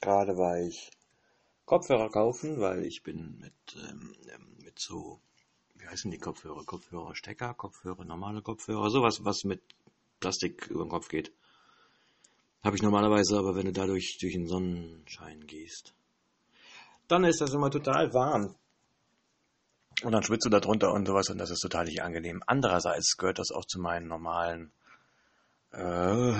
Gerade 0.00 0.36
war 0.36 0.58
ich 0.58 0.90
Kopfhörer 1.66 2.10
kaufen, 2.10 2.60
weil 2.60 2.84
ich 2.84 3.02
bin 3.02 3.38
mit, 3.38 3.52
ähm, 3.76 4.16
ähm 4.32 4.56
mit 4.64 4.78
so, 4.78 5.20
wie 5.74 5.86
heißen 5.86 6.10
die 6.10 6.18
Kopfhörer? 6.18 6.64
Kopfhörer 6.64 7.14
Stecker, 7.14 7.54
Kopfhörer, 7.54 8.04
normale 8.04 8.42
Kopfhörer, 8.42 8.90
sowas, 8.90 9.24
was 9.24 9.44
mit 9.44 9.62
Plastik 10.20 10.68
über 10.68 10.84
den 10.84 10.90
Kopf 10.90 11.08
geht. 11.08 11.32
Habe 12.62 12.76
ich 12.76 12.82
normalerweise, 12.82 13.38
aber 13.38 13.54
wenn 13.56 13.66
du 13.66 13.72
dadurch 13.72 14.18
durch 14.20 14.34
den 14.34 14.46
Sonnenschein 14.46 15.46
gehst, 15.46 15.94
dann 17.08 17.24
ist 17.24 17.40
das 17.40 17.54
immer 17.54 17.70
total 17.70 18.12
warm. 18.12 18.54
Und 20.02 20.12
dann 20.12 20.22
schwitzt 20.22 20.46
du 20.46 20.50
da 20.50 20.60
drunter 20.60 20.92
und 20.92 21.06
sowas 21.06 21.28
und 21.28 21.38
das 21.38 21.50
ist 21.50 21.60
total 21.60 21.84
nicht 21.84 22.02
angenehm. 22.02 22.42
Andererseits 22.46 23.16
gehört 23.16 23.38
das 23.38 23.50
auch 23.50 23.64
zu 23.64 23.80
meinen 23.80 24.08
normalen 24.08 24.72
äh, 25.72 26.32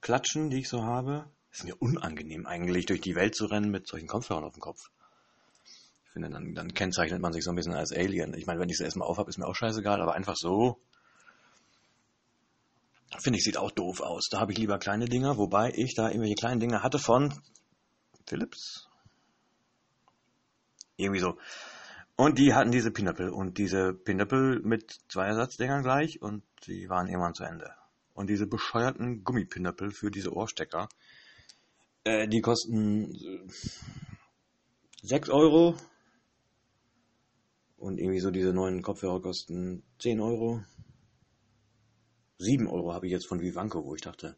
Klatschen, 0.00 0.50
die 0.50 0.60
ich 0.60 0.68
so 0.68 0.84
habe. 0.84 1.30
Ist 1.52 1.64
mir 1.64 1.76
unangenehm 1.80 2.46
eigentlich, 2.46 2.86
durch 2.86 3.02
die 3.02 3.14
Welt 3.14 3.34
zu 3.34 3.46
rennen 3.46 3.70
mit 3.70 3.86
solchen 3.86 4.08
Kopfhörern 4.08 4.44
auf 4.44 4.54
dem 4.54 4.60
Kopf. 4.60 4.90
Ich 6.06 6.12
finde, 6.12 6.30
dann, 6.30 6.54
dann 6.54 6.74
kennzeichnet 6.74 7.20
man 7.20 7.32
sich 7.32 7.44
so 7.44 7.50
ein 7.50 7.56
bisschen 7.56 7.74
als 7.74 7.92
Alien. 7.92 8.34
Ich 8.34 8.46
meine, 8.46 8.60
wenn 8.60 8.68
ich 8.68 8.78
sie 8.78 8.84
erstmal 8.84 9.08
aufhab, 9.08 9.28
ist 9.28 9.38
mir 9.38 9.46
auch 9.46 9.54
scheißegal, 9.54 10.00
aber 10.00 10.14
einfach 10.14 10.36
so, 10.36 10.80
finde 13.18 13.38
ich, 13.38 13.44
sieht 13.44 13.56
auch 13.56 13.70
doof 13.70 14.00
aus. 14.00 14.28
Da 14.30 14.40
habe 14.40 14.52
ich 14.52 14.58
lieber 14.58 14.78
kleine 14.78 15.06
Dinger, 15.06 15.36
wobei 15.36 15.72
ich 15.74 15.94
da 15.94 16.08
irgendwelche 16.08 16.34
kleinen 16.34 16.60
Dinger 16.60 16.82
hatte 16.82 16.98
von 16.98 17.32
Philips. 18.26 18.88
Irgendwie 20.96 21.20
so. 21.20 21.38
Und 22.16 22.38
die 22.38 22.54
hatten 22.54 22.70
diese 22.70 22.90
Pinöppel 22.90 23.30
und 23.30 23.58
diese 23.58 23.92
Pinöppel 23.92 24.60
mit 24.62 25.00
zwei 25.08 25.26
Ersatzdingern 25.26 25.82
gleich 25.82 26.20
und 26.20 26.44
die 26.66 26.88
waren 26.88 27.08
irgendwann 27.08 27.34
zu 27.34 27.44
Ende. 27.44 27.74
Und 28.14 28.28
diese 28.28 28.46
bescheuerten 28.46 29.24
Gummipinöppel 29.24 29.90
für 29.90 30.10
diese 30.10 30.32
Ohrstecker, 30.32 30.88
äh, 32.04 32.28
die 32.28 32.40
kosten 32.40 33.14
äh, 33.14 33.48
6 35.02 35.30
Euro. 35.30 35.76
Und 37.76 37.98
irgendwie 37.98 38.20
so 38.20 38.30
diese 38.30 38.52
neuen 38.52 38.82
Kopfhörer 38.82 39.20
kosten 39.20 39.82
10 39.98 40.20
Euro. 40.20 40.62
7 42.38 42.68
Euro 42.68 42.92
habe 42.92 43.06
ich 43.06 43.12
jetzt 43.12 43.26
von 43.26 43.40
Vivanco, 43.40 43.84
wo 43.84 43.94
ich 43.94 44.02
dachte, 44.02 44.36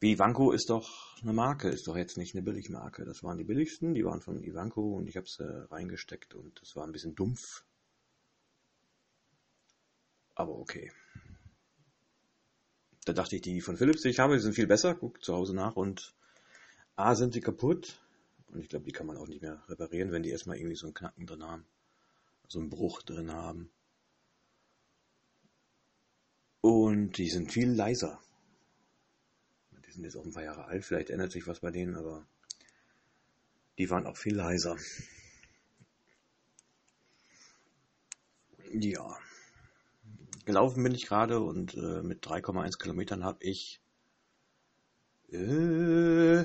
Vivanco 0.00 0.52
ist 0.52 0.68
doch 0.68 1.16
eine 1.22 1.32
Marke, 1.32 1.68
ist 1.68 1.86
doch 1.86 1.96
jetzt 1.96 2.18
nicht 2.18 2.34
eine 2.34 2.42
Billigmarke. 2.42 3.04
Das 3.04 3.22
waren 3.22 3.38
die 3.38 3.44
billigsten, 3.44 3.94
die 3.94 4.04
waren 4.04 4.20
von 4.20 4.42
Ivanco 4.42 4.96
und 4.96 5.06
ich 5.06 5.16
habe 5.16 5.26
sie 5.26 5.44
äh, 5.44 5.66
reingesteckt 5.70 6.34
und 6.34 6.60
das 6.60 6.76
war 6.76 6.84
ein 6.84 6.92
bisschen 6.92 7.14
dumpf. 7.14 7.64
Aber 10.34 10.58
okay. 10.58 10.92
Da 13.06 13.12
dachte 13.12 13.36
ich, 13.36 13.42
die 13.42 13.60
von 13.60 13.76
Philips, 13.76 14.02
die 14.02 14.10
ich 14.10 14.18
habe, 14.18 14.34
die 14.34 14.42
sind 14.42 14.54
viel 14.54 14.66
besser. 14.66 14.94
Guck 14.94 15.22
zu 15.22 15.34
Hause 15.34 15.54
nach 15.54 15.76
und 15.76 16.14
A, 16.96 17.14
sind 17.14 17.32
sie 17.32 17.40
kaputt. 17.40 18.00
Und 18.48 18.60
ich 18.60 18.68
glaube, 18.68 18.84
die 18.84 18.92
kann 18.92 19.06
man 19.06 19.16
auch 19.16 19.26
nicht 19.26 19.42
mehr 19.42 19.62
reparieren, 19.68 20.12
wenn 20.12 20.22
die 20.22 20.30
erstmal 20.30 20.56
irgendwie 20.56 20.76
so 20.76 20.86
einen 20.86 20.94
Knacken 20.94 21.26
drin 21.26 21.42
haben. 21.42 21.64
So 22.48 22.60
einen 22.60 22.70
Bruch 22.70 23.02
drin 23.02 23.32
haben. 23.32 23.70
Und 26.60 27.18
die 27.18 27.28
sind 27.28 27.52
viel 27.52 27.70
leiser. 27.70 28.20
Die 29.86 29.90
sind 29.90 30.04
jetzt 30.04 30.16
auch 30.16 30.24
ein 30.24 30.32
paar 30.32 30.44
Jahre 30.44 30.64
alt, 30.64 30.84
vielleicht 30.84 31.10
ändert 31.10 31.32
sich 31.32 31.46
was 31.46 31.60
bei 31.60 31.70
denen, 31.70 31.94
aber 31.94 32.26
die 33.76 33.90
waren 33.90 34.06
auch 34.06 34.16
viel 34.16 34.34
leiser. 34.36 34.76
Ja. 38.72 39.18
Gelaufen 40.46 40.82
bin 40.82 40.94
ich 40.94 41.06
gerade 41.06 41.40
und 41.40 41.74
äh, 41.74 42.02
mit 42.02 42.26
3,1 42.26 42.78
Kilometern 42.78 43.24
habe 43.24 43.42
ich 43.44 43.80
äh, 45.30 46.44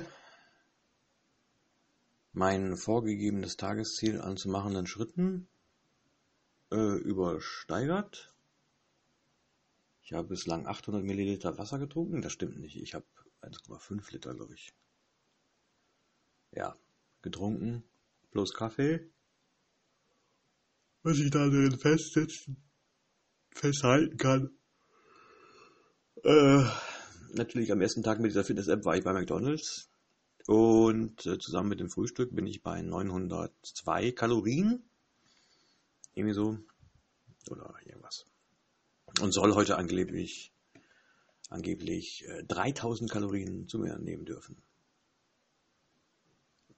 mein 2.32 2.76
vorgegebenes 2.76 3.56
Tagesziel 3.56 4.20
an 4.20 4.36
zu 4.36 4.48
machenden 4.48 4.86
Schritten 4.86 5.48
äh, 6.70 6.98
übersteigert. 6.98 8.34
Ich 10.02 10.12
habe 10.12 10.28
bislang 10.28 10.66
800 10.66 11.04
Milliliter 11.04 11.58
Wasser 11.58 11.78
getrunken. 11.78 12.22
Das 12.22 12.32
stimmt 12.32 12.58
nicht. 12.58 12.76
Ich 12.76 12.94
habe 12.94 13.06
1,5 13.42 14.12
Liter, 14.12 14.34
glaube 14.34 14.54
ich. 14.54 14.72
Ja, 16.52 16.76
getrunken. 17.22 17.84
Plus 18.30 18.52
Kaffee. 18.52 19.08
Was 21.02 21.18
ich 21.18 21.30
da 21.30 21.48
drin 21.48 21.78
festsetzen, 21.78 22.62
festhalten 23.52 24.16
kann. 24.18 24.50
Äh, 26.22 26.64
natürlich 27.32 27.72
am 27.72 27.80
ersten 27.80 28.02
Tag 28.02 28.20
mit 28.20 28.30
dieser 28.30 28.44
Fitness-App 28.44 28.84
war 28.84 28.96
ich 28.96 29.04
bei 29.04 29.12
McDonalds. 29.12 29.89
Und 30.50 31.26
äh, 31.26 31.38
zusammen 31.38 31.68
mit 31.68 31.80
dem 31.80 31.90
Frühstück 31.90 32.34
bin 32.34 32.46
ich 32.46 32.62
bei 32.62 32.82
902 32.82 34.12
Kalorien. 34.12 34.82
Irgendwie 36.14 36.34
so. 36.34 36.58
Oder 37.48 37.74
irgendwas 37.84 38.26
und 39.20 39.32
soll 39.32 39.54
heute 39.54 39.76
angeblich, 39.76 40.52
angeblich 41.48 42.26
äh, 42.28 42.44
3000 42.44 43.10
Kalorien 43.10 43.68
zu 43.68 43.78
mir 43.78 43.98
nehmen 43.98 44.24
dürfen. 44.24 44.56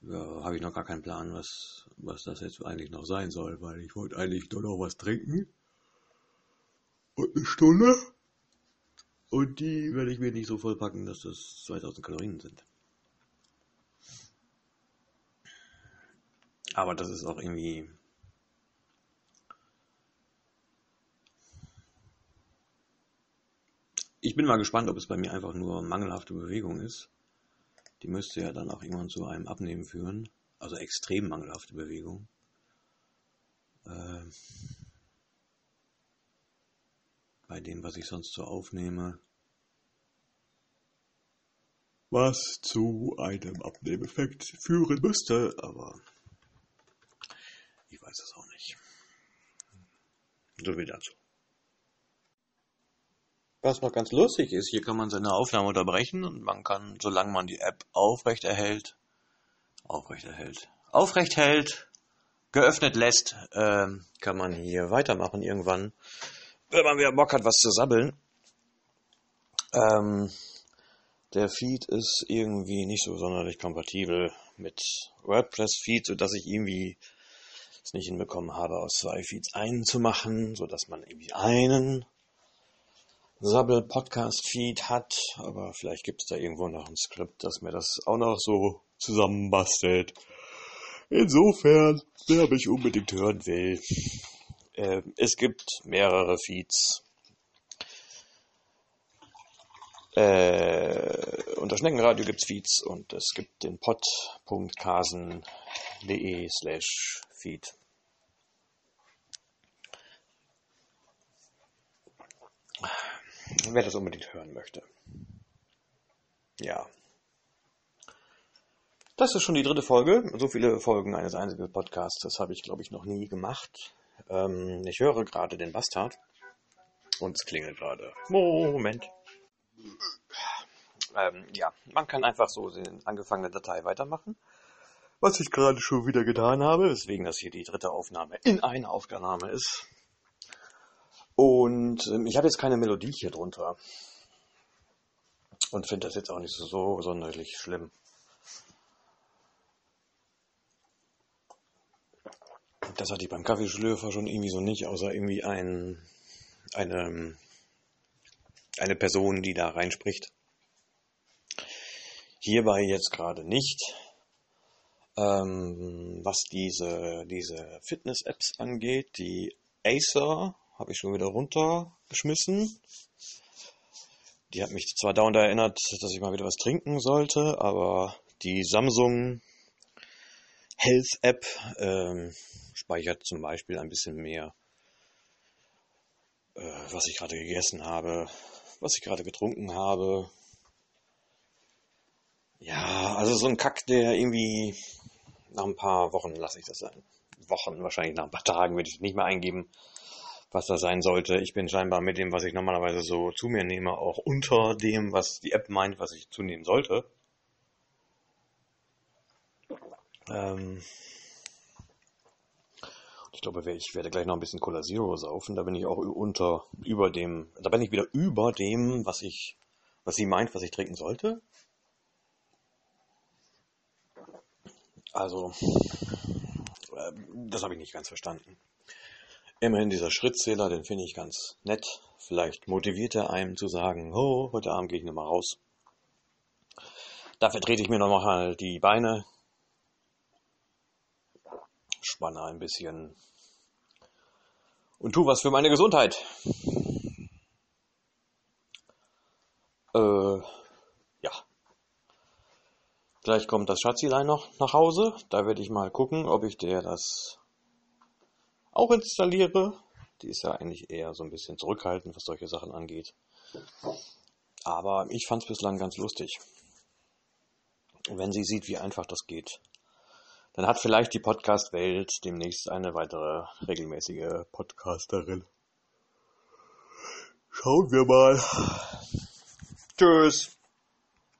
Ja, 0.03 0.43
habe 0.43 0.57
ich 0.57 0.63
noch 0.63 0.75
gar 0.75 0.85
keinen 0.85 1.03
Plan, 1.03 1.33
was, 1.33 1.89
was 1.97 2.25
das 2.25 2.41
jetzt 2.41 2.65
eigentlich 2.65 2.91
noch 2.91 3.07
sein 3.07 3.31
soll, 3.31 3.61
weil 3.61 3.81
ich 3.81 3.95
wollte 3.95 4.17
eigentlich 4.17 4.51
nur 4.51 4.63
noch 4.63 4.79
was 4.79 4.97
trinken. 4.97 5.47
Und 7.15 7.37
eine 7.37 7.45
Stunde. 7.45 7.95
Und 9.31 9.61
die 9.61 9.95
werde 9.95 10.13
ich 10.13 10.19
mir 10.19 10.33
nicht 10.33 10.49
so 10.49 10.59
vollpacken, 10.59 11.07
dass 11.07 11.21
das 11.21 11.63
2000 11.67 12.05
Kalorien 12.05 12.41
sind. 12.41 12.67
Aber 16.75 16.95
das 16.95 17.11
ist 17.11 17.25
auch 17.25 17.39
irgendwie 17.39 17.91
Ich 24.25 24.37
bin 24.37 24.47
mal 24.47 24.57
gespannt, 24.57 24.89
ob 24.89 24.97
es 24.97 25.09
bei 25.09 25.17
mir 25.17 25.33
einfach 25.33 25.53
nur 25.53 25.83
mangelhafte 25.83 26.33
Bewegung 26.33 26.81
ist. 26.81 27.11
Die 28.03 28.09
müsste 28.09 28.41
ja 28.41 28.53
dann 28.53 28.71
auch 28.71 28.81
irgendwann 28.81 29.09
zu 29.09 29.25
einem 29.25 29.49
Abnehmen 29.49 29.85
führen. 29.85 30.29
Also 30.61 30.77
extrem 30.77 31.29
mangelhafte 31.29 31.75
Bewegung. 31.75 32.29
Äh, 33.85 34.31
bei 37.49 37.59
dem, 37.59 37.83
was 37.83 37.97
ich 37.97 38.07
sonst 38.07 38.33
so 38.33 38.45
aufnehme. 38.45 39.19
Was 42.11 42.61
zu 42.63 43.17
einem 43.19 43.61
Abnehmeffekt 43.61 44.45
führen 44.63 45.01
müsste, 45.03 45.53
aber 45.59 46.01
ich 47.93 48.01
weiß 48.01 48.19
es 48.19 48.33
auch 48.35 48.47
nicht. 48.53 48.77
So 50.65 50.73
viel 50.73 50.87
dazu. 50.87 51.13
Was 53.61 53.81
noch 53.81 53.93
ganz 53.93 54.11
lustig 54.11 54.53
ist, 54.53 54.71
hier 54.71 54.81
kann 54.81 54.97
man 54.97 55.11
seine 55.11 55.33
Aufnahme 55.33 55.69
unterbrechen 55.69 56.25
und 56.25 56.43
man 56.43 56.65
kann, 56.65 56.99
solange 57.01 57.33
man 57.33 57.47
die 57.47 57.61
App 57.61 57.85
aufrechterhält, 57.93 58.97
aufrechterhält, 59.85 60.69
aufrecht 60.91 61.37
hält, 61.37 61.89
geöffnet 62.51 62.97
lässt, 62.97 63.37
äh, 63.53 63.87
kann 64.21 64.37
man 64.37 64.53
hier 64.53 64.91
weitermachen 64.91 65.43
irgendwann, 65.43 65.93
wenn 66.71 66.85
man 66.85 66.99
wieder 66.99 67.13
Bock 67.13 67.33
hat, 67.33 67.45
was 67.45 67.55
zu 67.55 67.71
sabbeln. 67.71 68.17
Ähm, 69.73 70.31
der 71.35 71.49
Feed 71.49 71.87
ist 71.89 72.25
irgendwie 72.29 72.85
nicht 72.85 73.05
so 73.05 73.17
sonderlich 73.17 73.59
kompatibel 73.59 74.33
mit 74.57 74.81
WordPress-Feed, 75.23 76.07
sodass 76.07 76.35
ich 76.35 76.47
irgendwie 76.47 76.99
es 77.85 77.93
nicht 77.95 78.09
hinbekommen 78.09 78.53
habe, 78.53 78.79
aus 78.79 78.99
zwei 79.01 79.23
Feeds 79.23 79.55
einen 79.55 79.85
zu 79.85 80.01
machen, 80.01 80.55
sodass 80.55 80.89
man 80.89 81.03
irgendwie 81.03 81.33
einen 81.33 82.05
Sabbel 83.41 83.83
Podcast 83.83 84.49
Feed 84.49 84.89
hat, 84.89 85.15
aber 85.37 85.73
vielleicht 85.75 86.05
gibt 86.05 86.23
es 86.23 86.29
da 86.29 86.37
irgendwo 86.37 86.69
noch 86.69 86.89
ein 86.89 86.97
Skript, 86.97 87.43
das 87.43 87.61
mir 87.61 87.73
das 87.73 87.99
auch 88.07 88.17
noch 88.17 88.37
so 88.39 88.81
zusammenbastelt. 88.99 90.15
Insofern, 91.11 92.01
wer 92.29 92.49
mich 92.49 92.69
unbedingt 92.69 93.11
hören 93.13 93.45
will, 93.45 93.81
äh, 94.75 95.03
es 95.17 95.35
gibt 95.37 95.65
mehrere 95.85 96.37
Feeds. 96.39 97.03
Äh, 100.15 101.57
unter 101.57 101.77
Schneckenradio 101.77 102.25
gibt's 102.25 102.47
Feeds 102.47 102.81
und 102.85 103.13
es 103.13 103.33
gibt 103.35 103.65
den 103.65 103.79
pod.kasen.de 103.79 106.49
slash 106.49 107.21
Feed. 107.43 107.82
Wer 113.71 113.83
das 113.83 113.95
unbedingt 113.95 114.33
hören 114.33 114.53
möchte. 114.53 114.83
Ja. 116.61 116.87
Das 119.17 119.35
ist 119.35 119.43
schon 119.43 119.55
die 119.55 119.63
dritte 119.63 119.83
Folge. 119.83 120.31
So 120.39 120.49
viele 120.49 120.81
Folgen 120.81 121.15
eines 121.15 121.35
einzigen 121.35 121.71
Podcasts, 121.71 122.39
habe 122.39 122.53
ich, 122.53 122.63
glaube 122.63 122.83
ich, 122.83 122.91
noch 122.91 123.05
nie 123.05 123.29
gemacht. 123.29 123.95
Ähm, 124.29 124.83
ich 124.87 125.01
höre 125.01 125.25
gerade 125.25 125.57
den 125.57 125.73
Bastard. 125.73 126.17
Und 127.21 127.37
es 127.39 127.47
klingelt 127.47 127.79
gerade. 127.79 128.13
Moment. 128.29 129.09
Ähm, 131.15 131.47
ja, 131.55 131.73
man 131.93 132.07
kann 132.07 132.25
einfach 132.25 132.49
so 132.49 132.71
die 132.71 132.83
angefangene 133.05 133.51
Datei 133.51 133.85
weitermachen. 133.85 134.37
Was 135.21 135.39
ich 135.39 135.51
gerade 135.51 135.81
schon 135.81 136.07
wieder 136.07 136.25
getan 136.25 136.63
habe, 136.63 136.91
weswegen 136.91 137.25
das 137.25 137.39
hier 137.39 137.51
die 137.51 137.63
dritte 137.63 137.91
Aufnahme 137.91 138.39
in 138.45 138.61
einer 138.61 138.91
Aufnahme 138.91 139.51
ist. 139.51 139.87
Und 141.43 142.07
ähm, 142.07 142.27
ich 142.27 142.37
habe 142.37 142.47
jetzt 142.47 142.59
keine 142.59 142.77
Melodie 142.77 143.13
hier 143.13 143.31
drunter. 143.31 143.77
Und 145.73 145.89
finde 145.89 146.07
das 146.07 146.15
jetzt 146.15 146.31
auch 146.31 146.39
nicht 146.39 146.55
so 146.55 147.01
sonderlich 147.01 147.57
schlimm. 147.57 147.91
Das 152.97 153.11
hatte 153.11 153.25
ich 153.25 153.29
beim 153.29 153.43
Kaffeeschlürfer 153.43 154.13
schon 154.13 154.27
irgendwie 154.27 154.51
so 154.51 154.61
nicht, 154.61 154.87
außer 154.87 155.13
irgendwie 155.13 155.43
ein, 155.43 156.01
eine, 156.75 157.37
eine 158.79 158.97
Person, 158.97 159.43
die 159.43 159.55
da 159.55 159.71
reinspricht. 159.71 160.29
Hierbei 162.41 162.83
jetzt 162.83 163.11
gerade 163.11 163.45
nicht. 163.45 163.81
Ähm, 165.17 166.21
was 166.23 166.45
diese, 166.53 167.25
diese 167.27 167.81
Fitness-Apps 167.83 168.59
angeht, 168.59 169.19
die 169.19 169.57
Acer 169.85 170.55
habe 170.83 170.91
ich 170.91 170.99
schon 170.99 171.15
wieder 171.15 171.27
runtergeschmissen. 171.27 172.77
Die 174.53 174.65
hat 174.65 174.73
mich 174.73 174.95
zwar 174.99 175.15
dauernd 175.15 175.37
erinnert, 175.37 175.79
dass 176.01 176.13
ich 176.13 176.21
mal 176.21 176.33
wieder 176.33 176.45
was 176.45 176.57
trinken 176.57 176.99
sollte, 176.99 177.57
aber 177.61 178.17
die 178.43 178.65
Samsung 178.65 179.41
Health 180.77 181.19
App 181.23 181.47
ähm, 181.79 182.35
speichert 182.75 183.25
zum 183.25 183.41
Beispiel 183.43 183.79
ein 183.79 183.89
bisschen 183.89 184.17
mehr, 184.17 184.53
äh, 186.57 186.63
was 186.91 187.07
ich 187.07 187.17
gerade 187.17 187.37
gegessen 187.37 187.85
habe, 187.85 188.27
was 188.81 188.97
ich 188.97 189.05
gerade 189.05 189.23
getrunken 189.23 189.73
habe. 189.75 190.29
Ja, 192.59 193.15
also 193.15 193.37
so 193.37 193.47
ein 193.47 193.57
Kack, 193.57 193.87
der 193.87 194.15
irgendwie 194.15 194.75
nach 195.51 195.65
ein 195.65 195.77
paar 195.77 196.13
Wochen 196.13 196.35
lasse 196.35 196.59
ich 196.59 196.65
das 196.65 196.79
sein. 196.79 197.05
Wochen, 197.47 197.81
wahrscheinlich 197.85 198.17
nach 198.17 198.25
ein 198.25 198.31
paar 198.33 198.43
Tagen 198.43 198.75
würde 198.75 198.91
ich 198.93 199.01
nicht 199.01 199.15
mehr 199.15 199.27
eingeben, 199.27 199.71
was 200.55 200.67
das 200.67 200.81
sein 200.81 201.03
sollte. 201.03 201.37
Ich 201.39 201.55
bin 201.55 201.69
scheinbar 201.69 202.01
mit 202.01 202.19
dem, 202.19 202.33
was 202.33 202.45
ich 202.45 202.55
normalerweise 202.55 203.03
so 203.03 203.31
zu 203.33 203.49
mir 203.49 203.65
nehme, 203.65 203.97
auch 203.97 204.19
unter 204.19 204.75
dem, 204.75 205.13
was 205.13 205.41
die 205.41 205.53
App 205.53 205.69
meint, 205.69 205.99
was 205.99 206.13
ich 206.13 206.31
zunehmen 206.31 206.65
sollte. 206.65 207.05
Ähm 210.29 210.83
ich 213.33 213.41
glaube, 213.41 213.73
ich 213.73 213.95
werde 213.95 214.11
gleich 214.11 214.27
noch 214.27 214.35
ein 214.35 214.41
bisschen 214.41 214.61
Cola 214.61 214.83
Zero 214.83 215.17
saufen. 215.17 215.57
Da 215.57 215.63
bin 215.63 215.75
ich 215.75 215.87
auch 215.87 215.97
unter, 215.97 216.65
über 216.85 217.11
dem, 217.11 217.49
da 217.61 217.71
bin 217.71 217.83
ich 217.83 217.91
wieder 217.91 218.07
über 218.13 218.53
dem, 218.53 219.05
was 219.05 219.23
ich, 219.23 219.57
was 220.05 220.17
sie 220.17 220.27
meint, 220.27 220.55
was 220.55 220.63
ich 220.63 220.71
trinken 220.71 220.95
sollte. 220.95 221.41
Also, 225.13 225.53
äh, 226.97 227.13
das 227.35 227.63
habe 227.63 227.75
ich 227.75 227.81
nicht 227.81 227.93
ganz 227.93 228.09
verstanden. 228.09 228.57
Immerhin 229.63 229.91
dieser 229.91 230.11
Schrittzähler, 230.11 230.69
den 230.69 230.85
finde 230.85 231.05
ich 231.05 231.15
ganz 231.15 231.57
nett. 231.63 231.87
Vielleicht 232.19 232.67
motiviert 232.67 233.15
er 233.15 233.31
einem 233.31 233.57
zu 233.57 233.69
sagen, 233.69 234.13
oh, 234.13 234.51
heute 234.53 234.73
Abend 234.73 234.91
gehe 234.91 234.99
ich 234.99 235.05
nochmal 235.05 235.29
raus. 235.29 235.57
Dafür 237.39 237.61
trete 237.61 237.81
ich 237.81 237.89
mir 237.89 238.01
nochmal 238.01 238.57
die 238.57 238.81
Beine, 238.81 239.25
spanne 242.01 242.43
ein 242.43 242.59
bisschen 242.59 243.15
und 244.99 245.13
tu 245.13 245.27
was 245.27 245.43
für 245.43 245.53
meine 245.53 245.71
Gesundheit. 245.71 246.21
Äh, 249.95 250.39
ja. 251.21 251.33
Gleich 253.23 253.47
kommt 253.47 253.69
das 253.69 253.79
Schatzilein 253.79 254.27
noch 254.27 254.49
nach 254.59 254.73
Hause. 254.73 255.15
Da 255.31 255.47
werde 255.47 255.63
ich 255.63 255.71
mal 255.71 255.93
gucken, 255.93 256.27
ob 256.27 256.43
ich 256.43 256.57
der 256.57 256.83
das 256.83 257.39
auch 258.73 258.91
installiere. 258.91 259.79
Die 260.23 260.29
ist 260.29 260.43
ja 260.43 260.53
eigentlich 260.53 260.91
eher 260.91 261.15
so 261.15 261.25
ein 261.25 261.31
bisschen 261.31 261.59
zurückhaltend, 261.59 262.17
was 262.17 262.25
solche 262.25 262.49
Sachen 262.49 262.73
angeht. 262.73 263.15
Aber 264.65 265.07
ich 265.11 265.27
fand 265.29 265.43
es 265.43 265.49
bislang 265.49 265.79
ganz 265.79 265.97
lustig. 265.97 266.39
Wenn 268.09 268.33
sie 268.33 268.45
sieht, 268.45 268.67
wie 268.69 268.79
einfach 268.79 269.07
das 269.07 269.27
geht, 269.27 269.61
dann 270.55 270.67
hat 270.67 270.79
vielleicht 270.79 271.15
die 271.15 271.21
Podcast-Welt 271.21 272.11
demnächst 272.25 272.69
eine 272.71 272.95
weitere 272.95 273.45
regelmäßige 273.67 274.45
Podcasterin. 274.53 275.45
Schauen 277.51 277.91
wir 277.91 278.05
mal. 278.05 278.41
Tschüss. 279.97 280.57